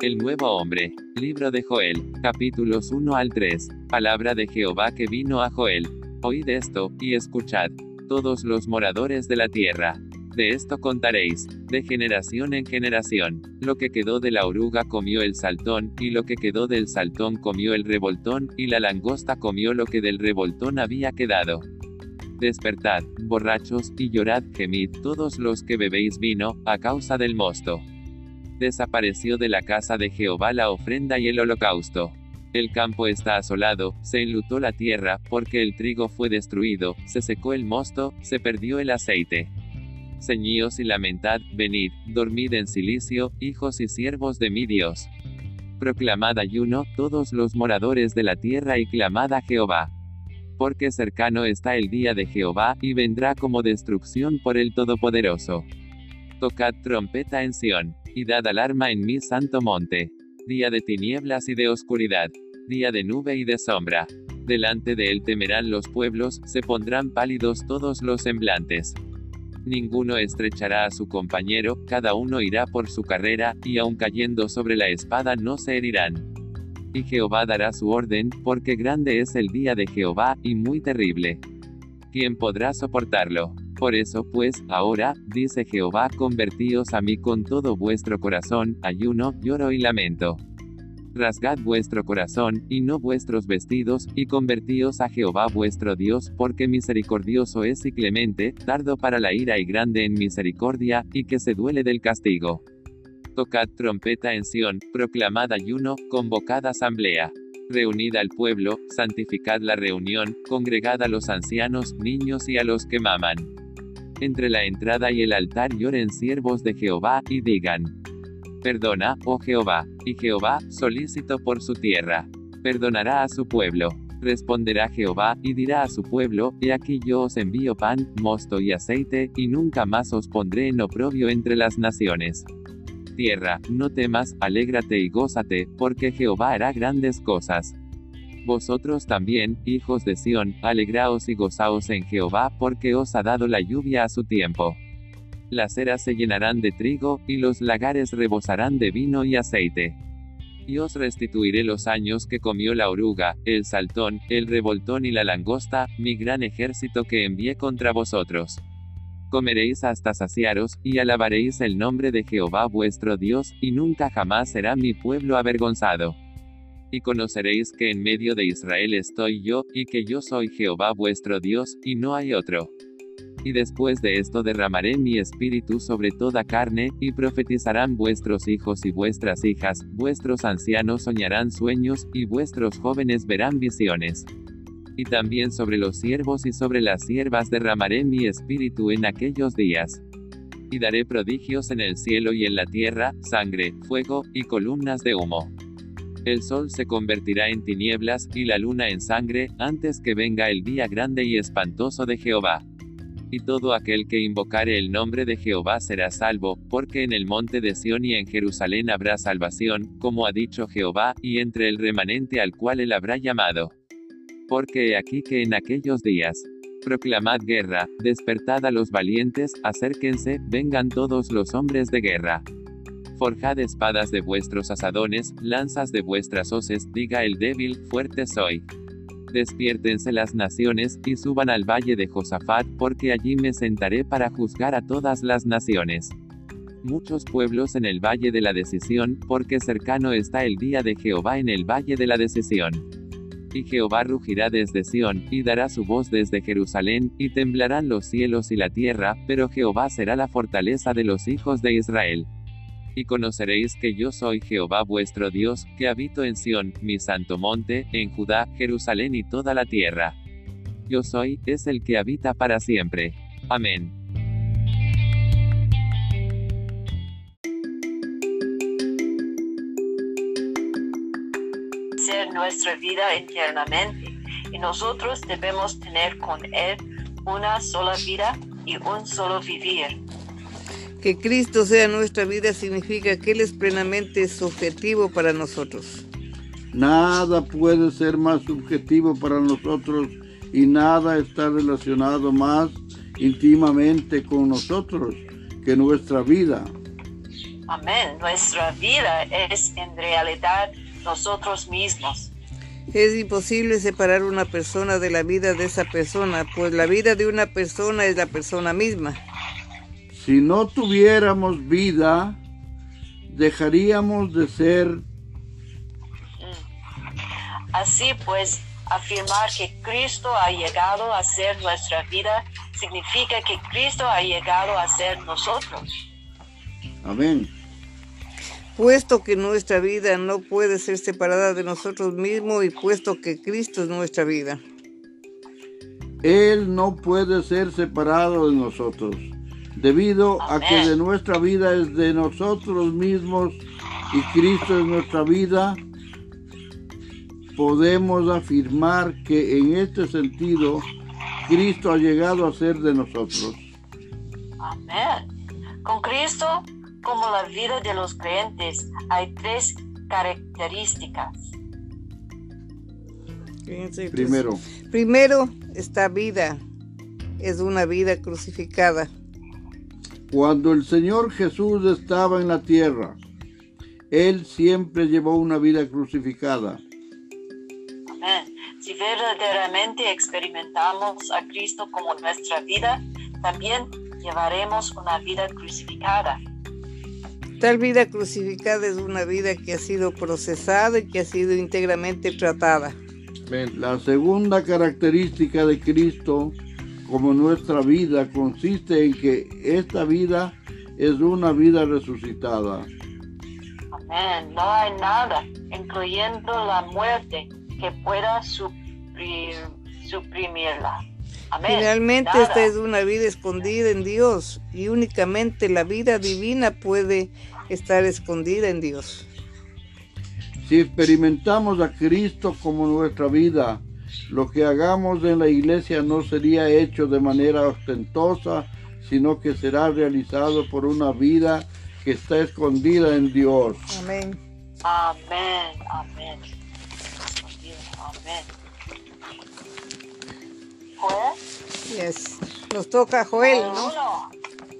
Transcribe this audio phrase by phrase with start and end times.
[0.00, 0.92] El nuevo hombre.
[1.16, 2.12] Libro de Joel.
[2.22, 3.68] Capítulos 1 al 3.
[3.88, 5.88] Palabra de Jehová que vino a Joel.
[6.22, 7.72] Oíd esto, y escuchad.
[8.08, 9.94] Todos los moradores de la tierra.
[10.36, 13.42] De esto contaréis, de generación en generación.
[13.60, 17.34] Lo que quedó de la oruga comió el saltón, y lo que quedó del saltón
[17.34, 21.58] comió el revoltón, y la langosta comió lo que del revoltón había quedado.
[22.38, 27.80] Despertad, borrachos, y llorad, gemid, todos los que bebéis vino, a causa del mosto.
[28.58, 32.12] Desapareció de la casa de Jehová la ofrenda y el holocausto.
[32.52, 37.52] El campo está asolado, se enlutó la tierra, porque el trigo fue destruido, se secó
[37.52, 39.48] el mosto, se perdió el aceite.
[40.20, 45.08] Ceñíos y lamentad, venid, dormid en silicio, hijos y siervos de mi Dios.
[45.78, 49.92] Proclamad ayuno, todos los moradores de la tierra y clamad a Jehová
[50.58, 55.64] porque cercano está el día de Jehová, y vendrá como destrucción por el Todopoderoso.
[56.40, 60.10] Tocad trompeta en Sión, y dad alarma en mi santo monte.
[60.46, 62.30] Día de tinieblas y de oscuridad,
[62.66, 64.06] día de nube y de sombra.
[64.44, 68.94] Delante de él temerán los pueblos, se pondrán pálidos todos los semblantes.
[69.64, 74.76] Ninguno estrechará a su compañero, cada uno irá por su carrera, y aun cayendo sobre
[74.76, 76.28] la espada no se herirán
[76.94, 81.38] y Jehová dará su orden, porque grande es el día de Jehová, y muy terrible.
[82.10, 83.54] ¿Quién podrá soportarlo?
[83.78, 89.70] Por eso pues, ahora, dice Jehová, convertíos a mí con todo vuestro corazón, ayuno, lloro
[89.70, 90.36] y lamento.
[91.14, 97.64] Rasgad vuestro corazón, y no vuestros vestidos, y convertíos a Jehová vuestro Dios, porque misericordioso
[97.64, 101.82] es y clemente, tardo para la ira y grande en misericordia, y que se duele
[101.82, 102.62] del castigo
[103.38, 107.30] tocad trompeta en Sión, proclamad ayuno, convocad asamblea.
[107.70, 112.98] Reunid al pueblo, santificad la reunión, congregad a los ancianos, niños y a los que
[112.98, 113.67] maman.
[114.20, 117.84] Entre la entrada y el altar lloren siervos de Jehová, y digan,
[118.62, 122.28] Perdona, oh Jehová, y Jehová, solícito por su tierra.
[122.62, 123.88] Perdonará a su pueblo.
[124.20, 128.72] Responderá Jehová, y dirá a su pueblo, He aquí yo os envío pan, mosto y
[128.72, 132.44] aceite, y nunca más os pondré en oprobio entre las naciones
[133.18, 137.74] tierra, no temas, alégrate y gózate, porque Jehová hará grandes cosas.
[138.48, 143.60] Vosotros también, hijos de Sión, alegraos y gozaos en Jehová, porque os ha dado la
[143.60, 144.74] lluvia a su tiempo.
[145.50, 149.94] Las eras se llenarán de trigo, y los lagares rebosarán de vino y aceite.
[150.66, 155.24] Y os restituiré los años que comió la oruga, el saltón, el revoltón y la
[155.24, 158.62] langosta, mi gran ejército que envié contra vosotros
[159.30, 164.74] comeréis hasta saciaros, y alabaréis el nombre de Jehová vuestro Dios, y nunca jamás será
[164.74, 166.16] mi pueblo avergonzado.
[166.90, 171.40] Y conoceréis que en medio de Israel estoy yo, y que yo soy Jehová vuestro
[171.40, 172.70] Dios, y no hay otro.
[173.44, 178.90] Y después de esto derramaré mi espíritu sobre toda carne, y profetizarán vuestros hijos y
[178.90, 184.24] vuestras hijas, vuestros ancianos soñarán sueños, y vuestros jóvenes verán visiones
[184.98, 190.02] y también sobre los siervos y sobre las siervas derramaré mi espíritu en aquellos días.
[190.72, 195.14] Y daré prodigios en el cielo y en la tierra, sangre, fuego, y columnas de
[195.14, 195.48] humo.
[196.24, 200.62] El sol se convertirá en tinieblas, y la luna en sangre, antes que venga el
[200.62, 202.64] día grande y espantoso de Jehová.
[203.30, 207.60] Y todo aquel que invocare el nombre de Jehová será salvo, porque en el monte
[207.60, 212.40] de Sión y en Jerusalén habrá salvación, como ha dicho Jehová, y entre el remanente
[212.40, 213.70] al cual él habrá llamado.
[214.48, 216.42] Porque he aquí que en aquellos días,
[216.82, 222.42] proclamad guerra, despertad a los valientes, acérquense, vengan todos los hombres de guerra.
[223.18, 228.62] Forjad espadas de vuestros asadones, lanzas de vuestras hoces, diga el débil, fuerte soy.
[229.32, 234.76] Despiértense las naciones, y suban al valle de Josafat, porque allí me sentaré para juzgar
[234.76, 236.10] a todas las naciones.
[236.84, 241.38] Muchos pueblos en el valle de la decisión, porque cercano está el día de Jehová
[241.38, 242.70] en el valle de la decisión.
[243.52, 248.52] Y Jehová rugirá desde Sión, y dará su voz desde Jerusalén, y temblarán los cielos
[248.52, 252.26] y la tierra, pero Jehová será la fortaleza de los hijos de Israel.
[252.94, 257.86] Y conoceréis que yo soy Jehová vuestro Dios, que habito en Sión, mi santo monte,
[257.92, 260.14] en Judá, Jerusalén y toda la tierra.
[260.88, 263.14] Yo soy, es el que habita para siempre.
[263.48, 263.98] Amén.
[272.38, 274.10] nuestra vida eternamente
[274.52, 276.78] y nosotros debemos tener con Él
[277.26, 280.07] una sola vida y un solo vivir.
[281.02, 286.04] Que Cristo sea nuestra vida significa que Él es plenamente subjetivo para nosotros.
[286.72, 290.08] Nada puede ser más subjetivo para nosotros
[290.52, 292.70] y nada está relacionado más
[293.18, 295.14] íntimamente con nosotros
[295.64, 296.64] que nuestra vida.
[297.68, 298.18] Amén.
[298.18, 300.72] Nuestra vida es en realidad
[301.04, 302.32] nosotros mismos.
[302.94, 307.26] Es imposible separar una persona de la vida de esa persona, pues la vida de
[307.26, 309.14] una persona es la persona misma.
[310.28, 312.38] Si no tuviéramos vida,
[313.30, 315.00] dejaríamos de ser.
[317.72, 318.60] Así pues,
[318.90, 322.44] afirmar que Cristo ha llegado a ser nuestra vida
[322.78, 325.90] significa que Cristo ha llegado a ser nosotros.
[327.04, 327.48] Amén.
[328.76, 333.82] Puesto que nuestra vida no puede ser separada de nosotros mismos y puesto que Cristo
[333.82, 334.60] es nuestra vida.
[336.22, 339.16] Él no puede ser separado de nosotros,
[339.80, 343.54] debido a que de nuestra vida es de nosotros mismos
[344.12, 345.74] y Cristo es nuestra vida.
[347.56, 350.80] Podemos afirmar que en este sentido
[351.48, 353.54] Cristo ha llegado a ser de nosotros.
[354.58, 355.82] Amén.
[355.82, 356.46] Con Cristo,
[357.02, 359.74] como la vida de los creyentes, hay tres
[360.08, 361.36] características.
[363.64, 364.58] Fíjense, Primero,
[364.90, 366.58] Primero está vida.
[367.38, 369.08] Es una vida crucificada.
[370.30, 373.16] Cuando el Señor Jesús estaba en la tierra,
[374.10, 376.78] Él siempre llevó una vida crucificada.
[378.10, 378.54] Amén.
[378.80, 383.02] Si verdaderamente experimentamos a Cristo como nuestra vida,
[383.42, 383.90] también
[384.22, 386.38] llevaremos una vida crucificada.
[387.60, 392.32] Tal vida crucificada es una vida que ha sido procesada y que ha sido íntegramente
[392.32, 392.94] tratada.
[393.74, 396.52] La segunda característica de Cristo
[397.10, 400.52] como nuestra vida consiste en que esta vida
[400.98, 402.84] es una vida resucitada.
[403.92, 404.54] Amén.
[404.54, 407.48] No hay nada, incluyendo la muerte,
[407.80, 409.54] que pueda supri-
[410.08, 411.00] suprimirla.
[411.50, 411.78] Amén.
[411.78, 412.42] Finalmente Nada.
[412.44, 417.30] esta es una vida escondida en Dios y únicamente la vida divina puede
[417.68, 419.26] estar escondida en Dios.
[420.68, 423.80] Si experimentamos a Cristo como nuestra vida,
[424.30, 428.66] lo que hagamos en la iglesia no sería hecho de manera ostentosa,
[429.08, 431.66] sino que será realizado por una vida
[432.04, 433.76] que está escondida en Dios.
[434.00, 434.38] Amén.
[434.84, 435.82] Amén.
[435.90, 436.40] Amén.
[437.98, 438.44] Amén.
[441.00, 441.58] Pues,
[441.96, 442.38] Yes.
[442.74, 443.90] Nos toca Joel, ¿no?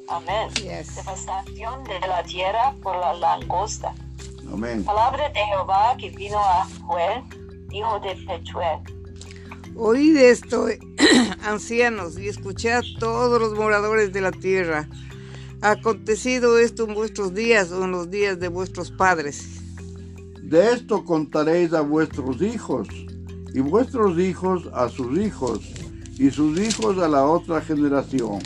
[0.09, 0.51] Amén.
[0.55, 0.97] Yes.
[0.97, 3.95] Devastación de la tierra por la langosta.
[4.53, 4.85] Amén.
[4.85, 7.23] Palabra de Jehová que vino a Joel,
[7.71, 8.98] hijo de Pechuel.
[9.81, 10.67] Oíd esto,
[11.45, 14.89] ancianos, y escuchad todos los moradores de la tierra.
[15.63, 19.61] ¿Ha acontecido esto en vuestros días o en los días de vuestros padres?
[20.43, 22.89] De esto contaréis a vuestros hijos,
[23.55, 25.61] y vuestros hijos a sus hijos,
[26.19, 28.41] y sus hijos a la otra generación.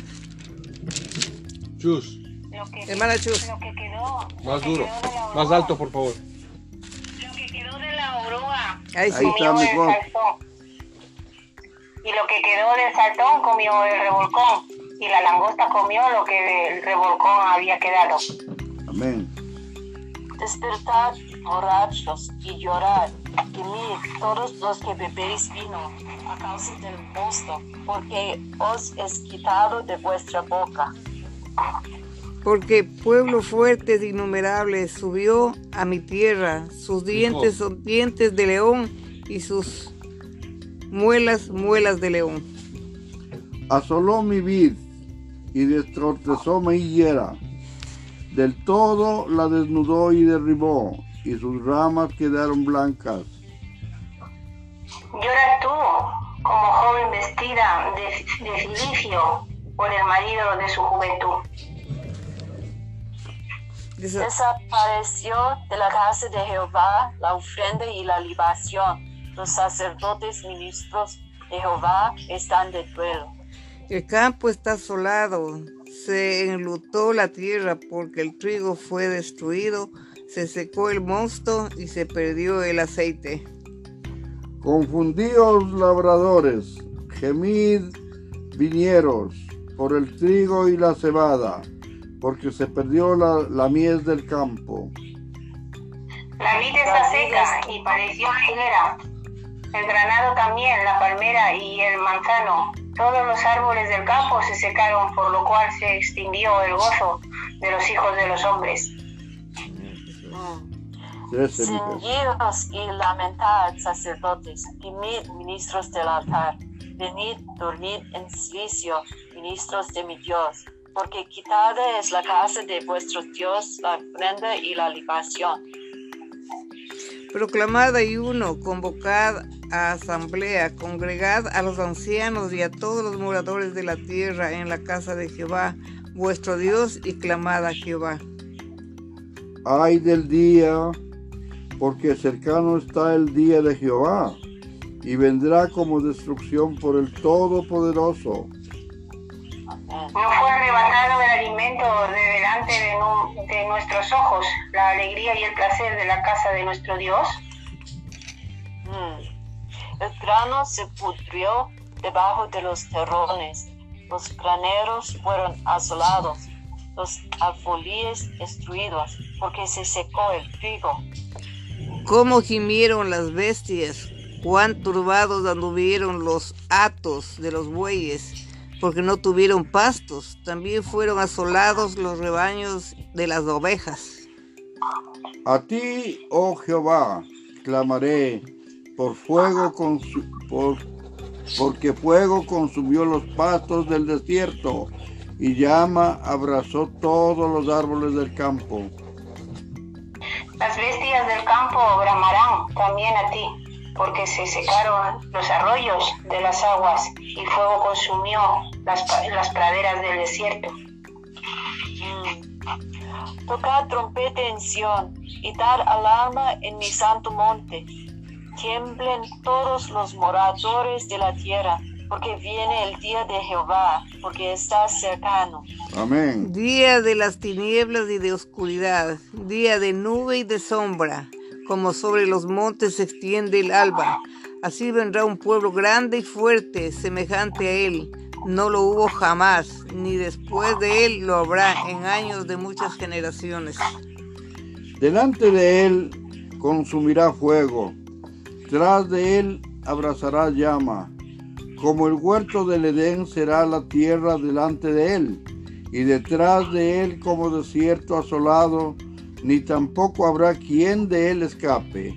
[1.79, 2.19] Chus,
[2.51, 3.49] Lo que, Hermana Chus.
[3.49, 4.29] lo que quedó.
[4.45, 4.85] lo más que duro.
[4.85, 6.13] quedó Más alto, por favor.
[6.13, 8.83] Lo que quedó de la oruga.
[8.95, 9.17] Ahí sí.
[9.19, 9.95] Ahí está mejor.
[12.05, 14.67] Y lo que quedó del saltón comió el revolcón.
[14.99, 18.17] Y la langosta comió lo que del revolcón había quedado.
[18.89, 19.29] Amén.
[20.39, 23.11] Despertad, borrachos, y llorad.
[23.55, 25.93] Gemid todos los que bebéis vino
[26.29, 30.93] a causa del mosto, porque os es quitado de vuestra boca.
[32.43, 38.91] Porque pueblo fuerte e innumerable subió a mi tierra, sus dientes son dientes de león
[39.29, 39.92] y sus
[40.93, 42.43] muelas, muelas de león.
[43.71, 44.75] Asoló mi vid
[45.55, 47.35] y destrozó mi higuera.
[48.35, 53.23] Del todo la desnudó y derribó, y sus ramas quedaron blancas.
[55.13, 59.47] Llora tú, como joven vestida de, de filicio
[59.77, 61.49] por el marido de su juventud.
[63.99, 65.35] Desa- Desapareció
[65.71, 69.12] de la casa de Jehová la ofrenda y la libación.
[69.35, 71.21] Los sacerdotes ministros
[71.51, 73.33] de Jehová están de duelo.
[73.89, 75.61] El campo está asolado,
[76.07, 79.91] se enlutó la tierra porque el trigo fue destruido,
[80.29, 83.45] se secó el mosto y se perdió el aceite.
[84.63, 86.79] Confundíos labradores,
[87.11, 87.83] gemid
[88.57, 89.35] viñeros
[89.77, 91.63] por el trigo y la cebada,
[92.21, 94.91] porque se perdió la, la mies del campo.
[96.39, 99.12] La vid está seca y pareció la higuera.
[99.75, 102.73] El granado también, la palmera y el manzano.
[102.97, 107.21] Todos los árboles del campo se secaron, por lo cual se extinguió el gozo
[107.61, 108.91] de los hijos de los hombres.
[111.49, 116.57] Ceñidos y lamentad, sacerdotes, gemid, ministros del altar.
[116.97, 119.03] Venid, dormid en silicio,
[119.35, 120.67] ministros de mi Dios.
[120.95, 125.63] porque quitada es la casa de vuestro Dios la ofrenda y la libación.
[127.33, 133.83] Proclamad ayuno, convocad a asamblea, congregad a los ancianos y a todos los moradores de
[133.83, 135.75] la tierra en la casa de Jehová,
[136.15, 138.19] vuestro Dios, y clamad a Jehová.
[139.65, 140.91] Ay del día,
[141.79, 144.37] porque cercano está el día de Jehová,
[145.03, 148.47] y vendrá como destrucción por el Todopoderoso.
[150.13, 155.45] No fue arrebatado el alimento de delante de, nu- de nuestros ojos, la alegría y
[155.45, 157.27] el placer de la casa de nuestro Dios.
[158.85, 160.03] Mm.
[160.03, 161.69] El grano se pudrió
[162.03, 163.69] debajo de los terrones,
[164.11, 166.39] los graneros fueron asolados,
[166.97, 171.01] los alfolíes destruidos, porque se secó el trigo.
[172.05, 174.11] Cómo gimieron las bestias,
[174.43, 178.49] cuán turbados anduvieron los atos de los bueyes,
[178.83, 180.37] porque no tuvieron pastos.
[180.45, 184.29] También fueron asolados los rebaños de las ovejas.
[185.47, 187.23] A ti, oh Jehová,
[187.65, 188.43] clamaré,
[188.97, 190.77] por fuego consu- por,
[191.57, 194.89] porque fuego consumió los pastos del desierto,
[195.39, 198.83] y llama abrazó todos los árboles del campo.
[200.59, 203.62] Las bestias del campo bramarán también a ti,
[203.97, 208.41] porque se secaron los arroyos de las aguas y fuego consumió
[208.85, 210.73] las, las praderas del desierto.
[210.73, 212.53] Mm.
[213.47, 217.85] Tocad trompeta en Sión y dar alarma en mi santo monte.
[218.61, 224.87] Tiemblen todos los moradores de la tierra, porque viene el día de Jehová, porque está
[224.89, 225.65] cercano.
[225.97, 226.53] Amén.
[226.53, 231.29] Día de las tinieblas y de oscuridad, día de nube y de sombra,
[231.67, 234.19] como sobre los montes se extiende el alba.
[234.63, 238.11] Así vendrá un pueblo grande y fuerte, semejante a él.
[238.47, 243.77] No lo hubo jamás, ni después de él lo habrá en años de muchas generaciones.
[245.01, 246.11] Delante de él
[246.59, 247.93] consumirá fuego,
[248.69, 251.11] tras de él abrazará llama.
[251.81, 255.45] Como el huerto del Edén será la tierra delante de él,
[255.93, 258.97] y detrás de él como desierto asolado,
[259.43, 262.15] ni tampoco habrá quien de él escape.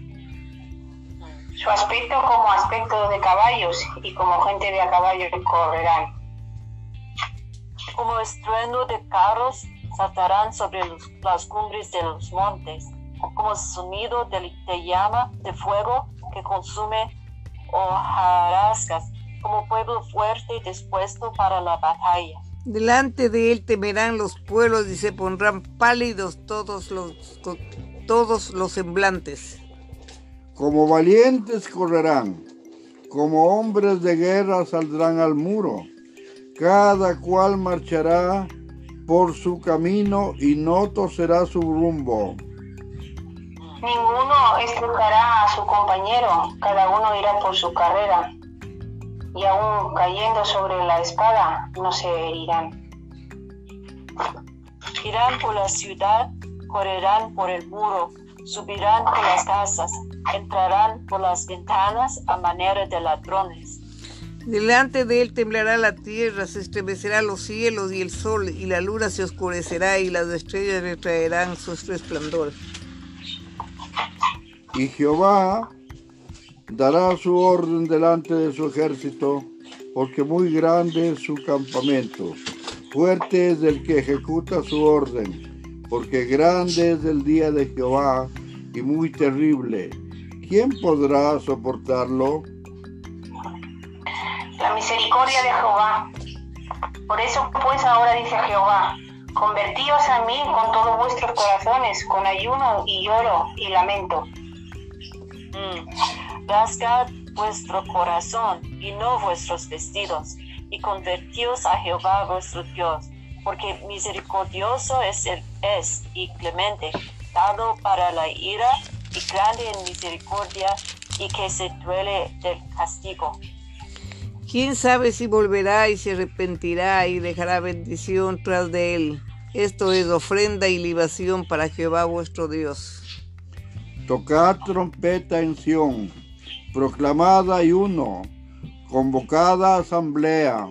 [1.55, 6.13] Su aspecto como aspecto de caballos y como gente de a caballo correrán.
[7.95, 9.63] Como estruendo de carros
[9.95, 12.85] saltarán sobre los- las cumbres de los montes,
[13.35, 17.17] como sonido de, de llama de fuego que consume
[17.71, 22.39] hojarascas, como pueblo fuerte dispuesto para la batalla.
[22.65, 27.39] Delante de él temerán los pueblos y se pondrán pálidos todos los,
[28.07, 29.59] todos los semblantes.
[30.55, 32.43] Como valientes correrán,
[33.09, 35.83] como hombres de guerra saldrán al muro.
[36.57, 38.47] Cada cual marchará
[39.05, 42.35] por su camino y no torcerá su rumbo.
[43.81, 48.31] Ninguno estrujará a su compañero, cada uno irá por su carrera,
[49.35, 52.89] y aún cayendo sobre la espada no se herirán.
[55.03, 56.29] Irán por la ciudad,
[56.67, 58.11] correrán por el muro,
[58.45, 59.91] subirán por las casas,
[60.33, 63.81] entrarán por las ventanas a manera de ladrones.
[64.45, 68.79] Delante de él temblará la tierra, se estremecerán los cielos y el sol, y la
[68.79, 72.53] luna se oscurecerá y las estrellas retraerán su resplandor.
[74.75, 75.69] Y Jehová
[76.75, 79.43] dará su orden delante de su ejército,
[79.93, 82.33] porque muy grande es su campamento.
[82.91, 88.27] Fuerte es el que ejecuta su orden, porque grande es el día de Jehová
[88.73, 89.89] y muy terrible.
[90.49, 92.43] ¿Quién podrá soportarlo?
[94.57, 96.11] La misericordia de Jehová.
[97.07, 98.97] Por eso pues ahora dice Jehová,
[99.33, 104.25] convertíos a mí con todos vuestros corazones, con ayuno y lloro y lamento.
[105.53, 106.24] Mm.
[106.47, 110.35] Rasgad vuestro corazón y no vuestros vestidos,
[110.69, 113.05] y convertíos a Jehová vuestro Dios,
[113.43, 115.43] porque misericordioso es, el,
[115.79, 116.91] es y clemente,
[117.33, 118.69] dado para la ira
[119.11, 120.67] y grande en misericordia,
[121.19, 123.39] y que se duele del castigo.
[124.51, 129.21] ¿Quién sabe si volverá y se arrepentirá y dejará bendición tras de él?
[129.53, 133.01] Esto es ofrenda y libación para Jehová vuestro Dios.
[134.07, 136.11] Tocad trompeta en Sión,
[136.75, 138.21] proclamad ayuno,
[138.89, 140.67] convocada asamblea.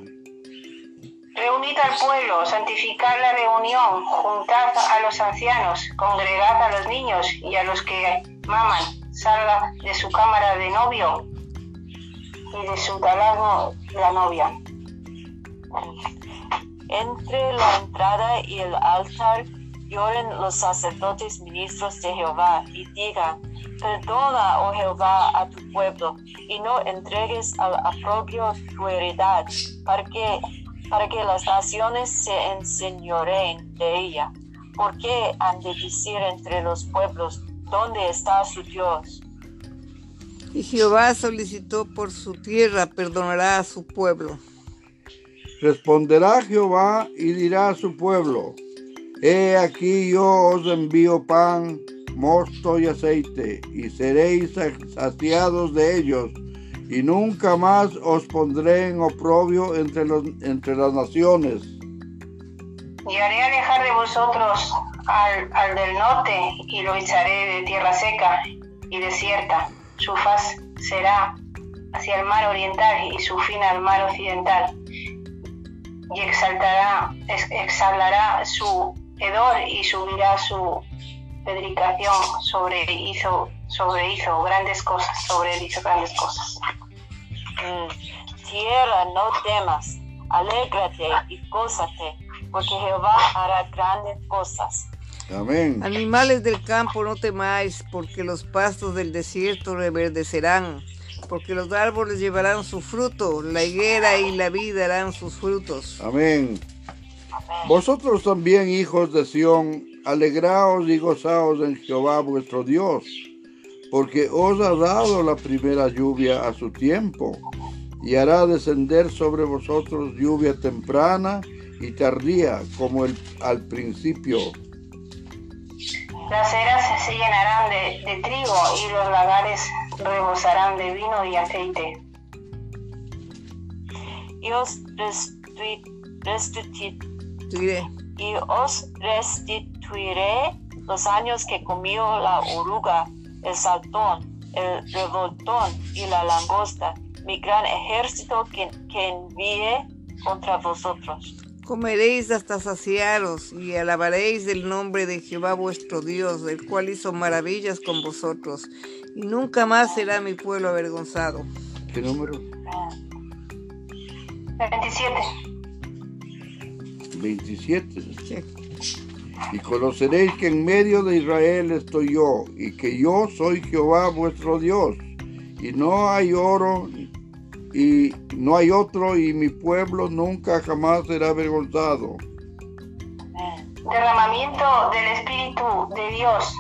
[1.35, 7.57] Reunid al pueblo, santificad la reunión, juntad a los ancianos, congregad a los niños y
[7.57, 8.83] a los que maman,
[9.15, 11.27] salga de su cámara de novio
[11.89, 14.53] y de su talago la novia.
[16.91, 19.47] Entre la entrada y el altar
[19.95, 23.41] lloren los sacerdotes ministros de Jehová y digan,
[23.81, 26.17] perdona, oh Jehová, a tu pueblo,
[26.49, 29.45] y no entregues al aprobio tu heredad,
[29.85, 30.41] para que,
[30.91, 34.33] para que las naciones se enseñoreen de ella.
[34.75, 39.21] ¿Por qué han de decir entre los pueblos, ¿dónde está su Dios?
[40.53, 44.39] Y Jehová solicitó por su tierra, perdonará a su pueblo.
[45.61, 48.55] Responderá Jehová y dirá a su pueblo,
[49.27, 51.81] He aquí yo os envío pan,
[52.15, 54.53] mosto y aceite, y seréis
[54.95, 56.31] saciados de ellos,
[56.91, 61.63] y nunca más os pondré en oprobio entre, los, entre las naciones.
[63.09, 64.75] Y haré alejar de vosotros
[65.07, 66.39] al, al del norte,
[66.69, 68.43] y lo echaré de tierra seca
[68.91, 69.71] y desierta.
[69.97, 71.35] Su faz será
[71.95, 74.79] hacia el mar oriental y su fin al mar occidental.
[76.15, 77.11] Y exaltará,
[77.51, 80.83] exhalará su hedor y subirá su
[81.45, 86.59] predicación sobre hizo, sobre hizo grandes cosas, sobre hizo grandes cosas.
[87.63, 89.99] Mm, Tierra, no temas,
[90.31, 92.17] alégrate y gózate,
[92.51, 94.87] porque Jehová hará grandes cosas.
[95.35, 95.83] Amén.
[95.83, 100.83] Animales del campo, no temáis, porque los pastos del desierto reverdecerán,
[101.29, 106.01] porque los árboles llevarán su fruto, la higuera y la vid darán sus frutos.
[106.03, 106.61] Amén.
[107.67, 113.05] Vosotros también, hijos de Sión, alegraos y gozaos en Jehová vuestro Dios,
[113.91, 117.39] porque os ha dado la primera lluvia a su tiempo,
[118.03, 121.41] y hará descender sobre vosotros lluvia temprana
[121.81, 124.39] y tardía, como el, al principio.
[126.31, 129.61] Las eras se llenarán de, de trigo y los lagares
[129.99, 132.03] rebosarán de vino y aceite.
[134.41, 135.83] Y os restui-
[137.55, 137.87] restituiré
[138.19, 143.07] y os restituiré los años que comió la oruga,
[143.43, 146.95] el saltón, el revoltón y la langosta,
[147.27, 149.87] mi gran ejército que, que envié
[150.25, 151.37] contra vosotros.
[151.65, 157.81] Comeréis hasta saciaros y alabaréis el nombre de Jehová vuestro Dios, el cual hizo maravillas
[157.81, 158.69] con vosotros,
[159.17, 161.43] y nunca más será mi pueblo avergonzado.
[161.93, 162.39] ¿Qué número?
[164.59, 165.54] 27.
[167.25, 168.01] 27.
[168.27, 168.45] Che,
[169.53, 174.59] Y conoceréis que en medio de Israel estoy yo, y que yo soy Jehová vuestro
[174.59, 174.97] Dios,
[175.61, 176.89] y no hay oro,
[177.73, 182.17] y no hay otro, y mi pueblo nunca jamás será avergonzado.
[183.91, 185.65] Derramamiento del Espíritu
[185.97, 186.55] de Dios.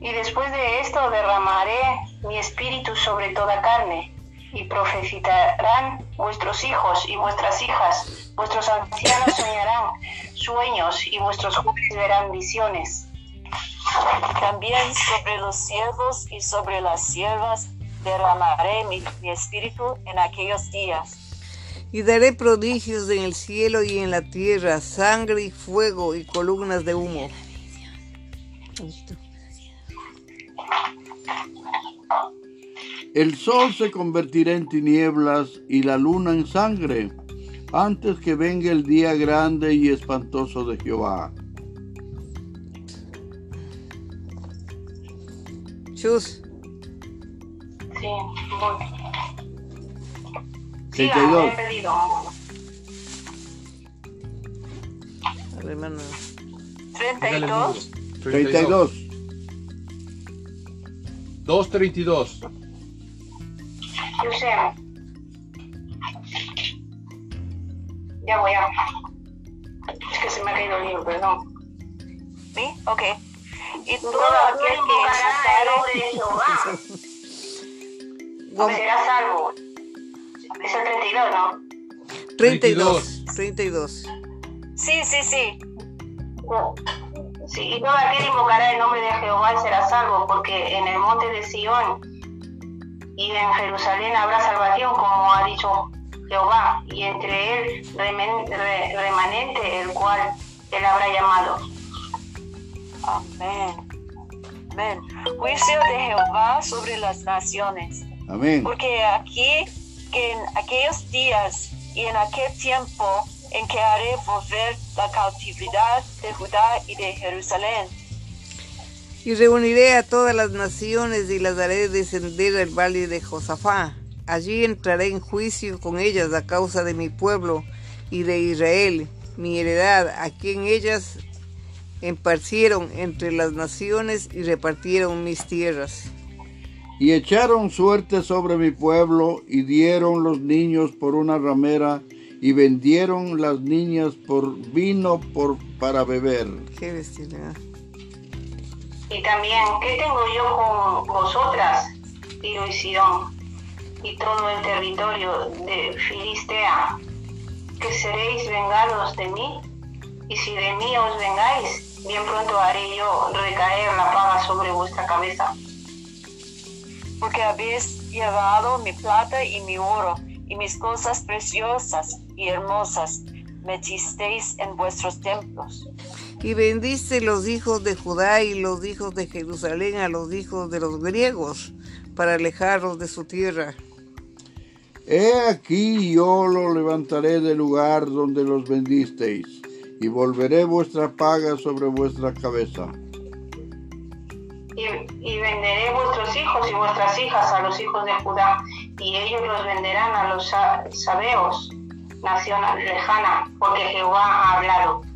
[0.00, 1.80] Y después de esto derramaré
[2.28, 4.12] mi espíritu sobre toda carne,
[4.52, 9.92] y profetizarán vuestros hijos y vuestras hijas, vuestros ancianos soñarán
[10.34, 13.08] sueños, y vuestros jóvenes verán visiones.
[14.40, 17.68] También sobre los siervos y sobre las siervas
[18.04, 21.18] derramaré mi, mi espíritu en aquellos días.
[21.92, 26.84] Y daré prodigios en el cielo y en la tierra, sangre y fuego y columnas
[26.84, 27.28] de humo.
[33.16, 37.10] El sol se convertirá en tinieblas y la luna en sangre,
[37.72, 41.32] antes que venga el día grande y espantoso de Jehová.
[45.94, 46.42] Chus,
[47.98, 48.76] Sí, voy.
[50.90, 50.92] 32.
[50.92, 51.90] Siga, he pedido.
[55.54, 55.96] a ver, hermano.
[56.92, 57.90] 32.
[58.22, 58.92] 32.
[61.44, 62.40] 232.
[68.26, 68.66] Ya voy a.
[70.12, 71.54] Es que se me ha caído el libro, perdón.
[72.54, 72.74] ¿Sí?
[72.86, 73.02] Ok.
[73.86, 76.46] Y todo Todo aquel que invocará el nombre de Jehová
[78.76, 79.52] será salvo.
[80.64, 81.44] Es el 32, ¿no?
[82.38, 83.24] 32.
[83.36, 83.90] 32.
[84.76, 85.58] Sí, sí, sí.
[87.46, 90.98] Sí, y todo aquel invocará el nombre de Jehová y será salvo, porque en el
[90.98, 92.00] monte de Sión
[93.16, 95.90] y en Jerusalén habrá salvación, como ha dicho
[96.28, 100.20] Jehová, y entre él remen- re- remanente, el cual
[100.72, 101.58] él habrá llamado.
[103.04, 103.88] Amén.
[104.72, 105.00] Amén.
[105.38, 108.02] Juicio de Jehová sobre las naciones.
[108.28, 108.62] Amén.
[108.62, 109.64] Porque aquí,
[110.12, 116.32] que en aquellos días y en aquel tiempo en que haré volver la cautividad de
[116.34, 117.88] Judá y de Jerusalén,
[119.26, 123.96] Y reuniré a todas las naciones y las haré descender al valle de Josafá.
[124.24, 127.64] Allí entraré en juicio con ellas a causa de mi pueblo
[128.08, 131.18] y de Israel, mi heredad, a quien ellas
[132.02, 136.04] esparcieron entre las naciones y repartieron mis tierras.
[137.00, 142.00] Y echaron suerte sobre mi pueblo y dieron los niños por una ramera
[142.40, 146.46] y vendieron las niñas por vino por, para beber.
[146.78, 147.56] Qué bestialidad.
[149.08, 151.86] Y también, ¿qué tengo yo con vosotras,
[152.40, 153.36] Tiro y Sidón,
[154.02, 156.98] y todo el territorio de Filistea?
[157.80, 159.60] ¿Que seréis vengados de mí?
[160.28, 165.06] Y si de mí os vengáis, bien pronto haré yo recaer la paga sobre vuestra
[165.06, 165.54] cabeza.
[167.20, 170.16] Porque habéis llevado mi plata y mi oro,
[170.48, 173.20] y mis cosas preciosas y hermosas,
[173.62, 175.88] metisteis en vuestros templos.
[176.46, 180.78] Y bendice los hijos de Judá y los hijos de Jerusalén a los hijos de
[180.78, 181.72] los griegos,
[182.14, 183.74] para alejarlos de su tierra.
[185.08, 189.60] He aquí yo lo levantaré del lugar donde los vendisteis,
[190.00, 192.92] y volveré vuestra paga sobre vuestra cabeza.
[194.76, 194.84] Y,
[195.28, 198.62] y venderé vuestros hijos y vuestras hijas a los hijos de Judá,
[199.00, 201.70] y ellos los venderán a los sa- sabeos,
[202.22, 205.15] nación lejana, porque Jehová ha hablado.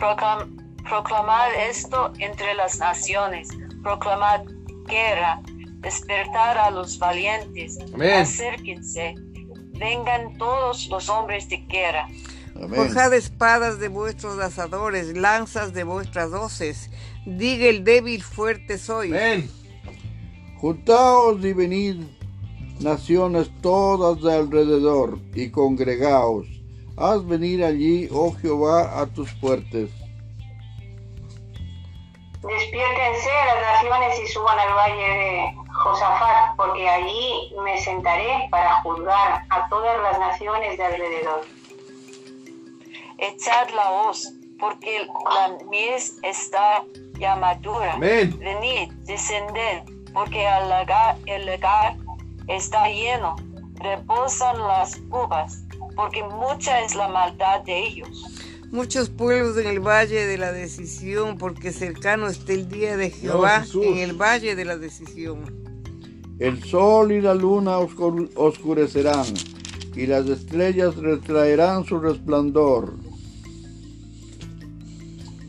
[0.00, 0.56] Proclam-
[0.88, 3.48] proclamad esto entre las naciones,
[3.82, 4.40] proclamad
[4.86, 5.40] guerra,
[5.80, 8.22] despertar a los valientes, Amén.
[8.22, 9.14] acérquense,
[9.78, 12.08] vengan todos los hombres de guerra.
[12.74, 16.90] Forjad espadas de vuestros asadores, lanzas de vuestras hoces.
[17.24, 19.08] Diga el débil, fuerte soy.
[19.08, 19.50] Amén.
[20.58, 22.02] Juntaos y venid,
[22.80, 26.46] naciones todas de alrededor, y congregaos.
[27.00, 29.88] Haz venir allí, oh Jehová, a tus fuertes.
[32.42, 39.42] Despiértense las naciones y suban al valle de Josafat, porque allí me sentaré para juzgar
[39.48, 41.40] a todas las naciones de alrededor.
[43.16, 46.84] Echad la hoz, porque la mies está
[47.18, 47.94] ya madura.
[47.94, 48.38] Amén.
[48.38, 51.96] Venid, descended, porque el lagar, el lagar
[52.46, 53.36] está lleno.
[53.76, 55.62] Reposan las uvas,
[55.96, 58.08] porque mucha es la maldad de ellos.
[58.70, 63.64] Muchos pueblos en el valle de la decisión, porque cercano está el día de Jehová
[63.74, 65.58] en el valle de la decisión.
[66.38, 69.26] El sol y la luna oscur- oscurecerán,
[69.94, 72.94] y las estrellas retraerán su resplandor.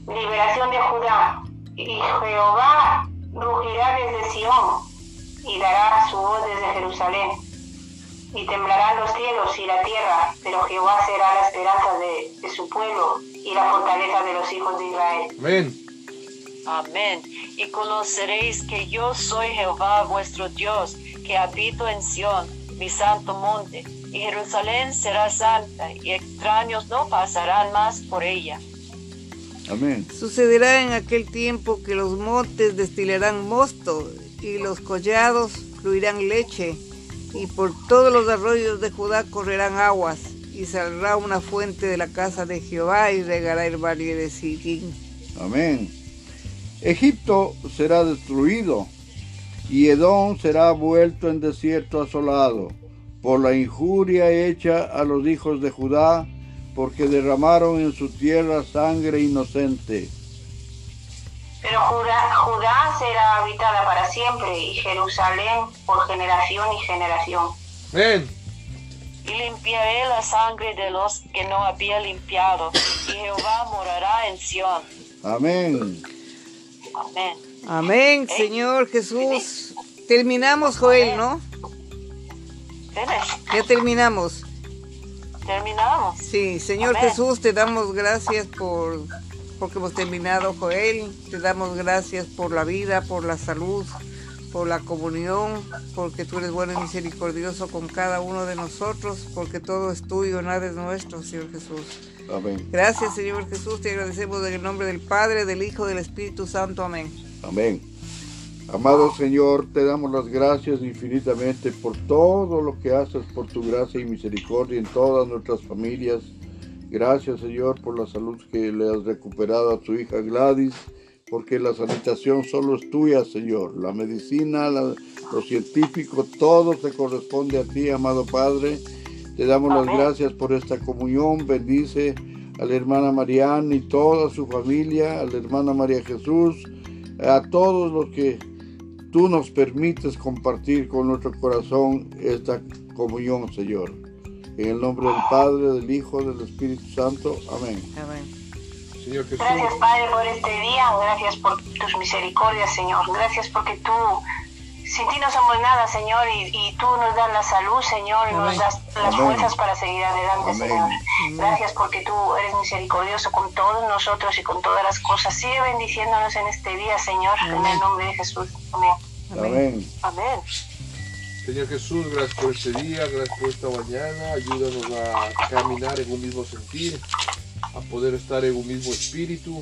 [0.08, 1.44] Liberación de Judá.
[1.78, 4.82] Y Jehová rugirá desde Sión
[5.48, 7.30] y dará su voz desde Jerusalén.
[8.34, 12.70] Y temblarán los cielos y la tierra, pero Jehová será la esperanza de, de su
[12.70, 15.36] pueblo y la fortaleza de los hijos de Israel.
[15.40, 15.86] Amén.
[16.66, 17.22] Amén.
[17.58, 23.84] Y conoceréis que yo soy Jehová vuestro Dios, que habito en Sión, mi santo monte.
[24.12, 28.60] Y Jerusalén será santa, y extraños no pasarán más por ella.
[29.70, 30.06] Amén.
[30.12, 34.10] Sucederá en aquel tiempo que los montes destilarán mosto
[34.42, 36.76] y los collados fluirán leche,
[37.34, 40.20] y por todos los arroyos de Judá correrán aguas,
[40.54, 44.94] y saldrá una fuente de la casa de Jehová y regará el valle de Sitín.
[45.40, 45.90] Amén.
[46.82, 48.88] Egipto será destruido
[49.70, 52.70] y Edom será vuelto en desierto asolado
[53.22, 56.28] por la injuria hecha a los hijos de Judá,
[56.76, 60.10] porque derramaron en su tierra sangre inocente.
[61.62, 67.50] Pero Judá, Judá será habitada para siempre y Jerusalén por generación y generación.
[67.94, 68.38] Amén.
[69.26, 74.82] Y limpiaré la sangre de los que no había limpiado, y Jehová morará en Sión.
[75.24, 76.04] Amén.
[76.96, 77.38] Amén.
[77.68, 79.76] Amén, Señor Jesús.
[80.08, 81.40] Terminamos, Joel, ¿no?
[83.54, 84.44] Ya terminamos.
[85.46, 86.18] Terminamos.
[86.18, 87.10] Sí, Señor Amén.
[87.10, 89.06] Jesús, te damos gracias por
[89.62, 91.12] porque hemos terminado, Joel.
[91.30, 93.86] Te damos gracias por la vida, por la salud,
[94.52, 95.62] por la comunión,
[95.94, 100.42] porque tú eres bueno y misericordioso con cada uno de nosotros, porque todo es tuyo,
[100.42, 101.82] nada es nuestro, Señor Jesús.
[102.34, 102.70] Amén.
[102.72, 106.84] Gracias, Señor Jesús, te agradecemos en el nombre del Padre, del Hijo, del Espíritu Santo.
[106.84, 107.14] Amén.
[107.44, 107.84] Amén.
[108.74, 114.00] Amado Señor, te damos las gracias infinitamente por todo lo que haces, por tu gracia
[114.00, 116.24] y misericordia en todas nuestras familias.
[116.92, 120.76] Gracias Señor por la salud que le has recuperado a tu hija Gladys,
[121.30, 123.78] porque la sanitación solo es tuya Señor.
[123.82, 124.94] La medicina, la-
[125.32, 128.78] lo científico, todo te corresponde a ti, amado Padre.
[129.38, 131.48] Te damos las gracias por esta comunión.
[131.48, 132.14] Bendice
[132.60, 136.58] a la hermana Mariana y toda su familia, a la hermana María Jesús,
[137.20, 138.38] a todos los que
[139.14, 142.62] tú nos permites compartir con nuestro corazón esta
[142.94, 143.94] comunión, Señor.
[144.58, 147.36] En el nombre del Padre, del Hijo, del Espíritu Santo.
[147.52, 147.82] Amén.
[148.02, 148.42] Amén.
[149.04, 150.86] Señor Jesús, Gracias, Padre, por este día.
[151.02, 153.04] Gracias por tus misericordias, Señor.
[153.12, 153.92] Gracias porque tú,
[154.86, 158.36] sin ti no somos nada, Señor, y, y tú nos das la salud, Señor, y
[158.36, 159.26] nos das las Amén.
[159.26, 160.70] fuerzas para seguir adelante, Amén.
[160.70, 160.90] Señor.
[161.38, 165.34] Gracias porque tú eres misericordioso con todos nosotros y con todas las cosas.
[165.34, 168.50] Sigue bendiciéndonos en este día, Señor, en el nombre de Jesús.
[168.74, 168.92] Amén.
[169.32, 169.92] Amén.
[170.04, 170.42] Amén.
[171.52, 174.32] Señor Jesús, gracias por este día, gracias por esta mañana.
[174.32, 176.98] Ayúdanos a caminar en un mismo sentir,
[177.76, 179.62] a poder estar en un mismo espíritu.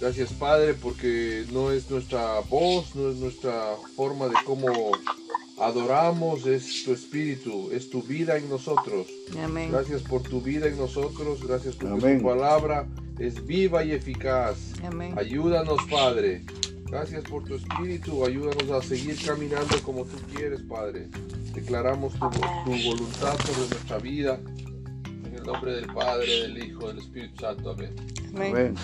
[0.00, 4.66] Gracias, Padre, porque no es nuestra voz, no es nuestra forma de cómo
[5.60, 9.06] adoramos, es tu espíritu, es tu vida en nosotros.
[9.40, 9.70] Amén.
[9.70, 12.18] Gracias por tu vida en nosotros, gracias porque Amén.
[12.18, 12.88] tu palabra
[13.20, 14.56] es viva y eficaz.
[14.82, 15.14] Amén.
[15.16, 16.42] Ayúdanos, Padre.
[16.86, 18.24] Gracias por tu espíritu.
[18.24, 21.08] Ayúdanos a seguir caminando como tú quieres, Padre.
[21.54, 24.38] Declaramos tu, tu voluntad sobre nuestra vida.
[25.24, 27.70] En el nombre del Padre, del Hijo, del Espíritu Santo.
[27.70, 27.94] Amén.
[28.34, 28.74] Amén.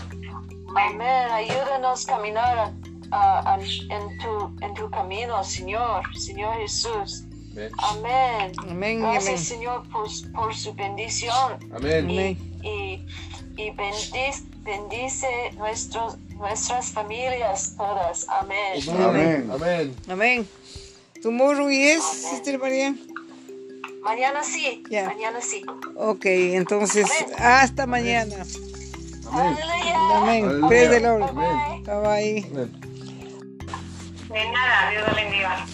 [0.76, 1.30] Amén.
[1.30, 2.72] Ayúdanos a caminar
[3.12, 7.24] ah, en, tu, en tu camino, Señor, Señor Jesús.
[7.52, 7.72] Amén.
[7.78, 8.52] Amén.
[8.68, 9.00] Amén.
[9.00, 9.38] Gracias, Amén.
[9.38, 11.58] Señor, por, por su bendición.
[11.72, 12.10] Amén.
[12.10, 12.49] Y, Amén.
[12.62, 13.06] Y,
[13.56, 18.28] y bendice, bendice nuestros, nuestras familias todas.
[18.28, 18.82] Amén.
[18.88, 19.50] Amén.
[19.52, 19.96] Amén.
[20.08, 20.48] Amén.
[21.22, 22.94] ¿Tomorrow yes, Sister María?
[24.02, 24.82] Mañana sí.
[24.90, 25.06] Ya.
[25.06, 25.62] Mañana sí.
[25.96, 28.36] Ok, entonces, hasta mañana.
[29.30, 30.44] Amén.
[30.44, 30.68] Aleluya.
[30.68, 31.22] Praise the Lord.
[31.22, 31.84] Amén.
[31.84, 32.46] Bye bye.
[32.50, 32.80] Amén.
[34.30, 35.66] De nada, Dios lo bendiga.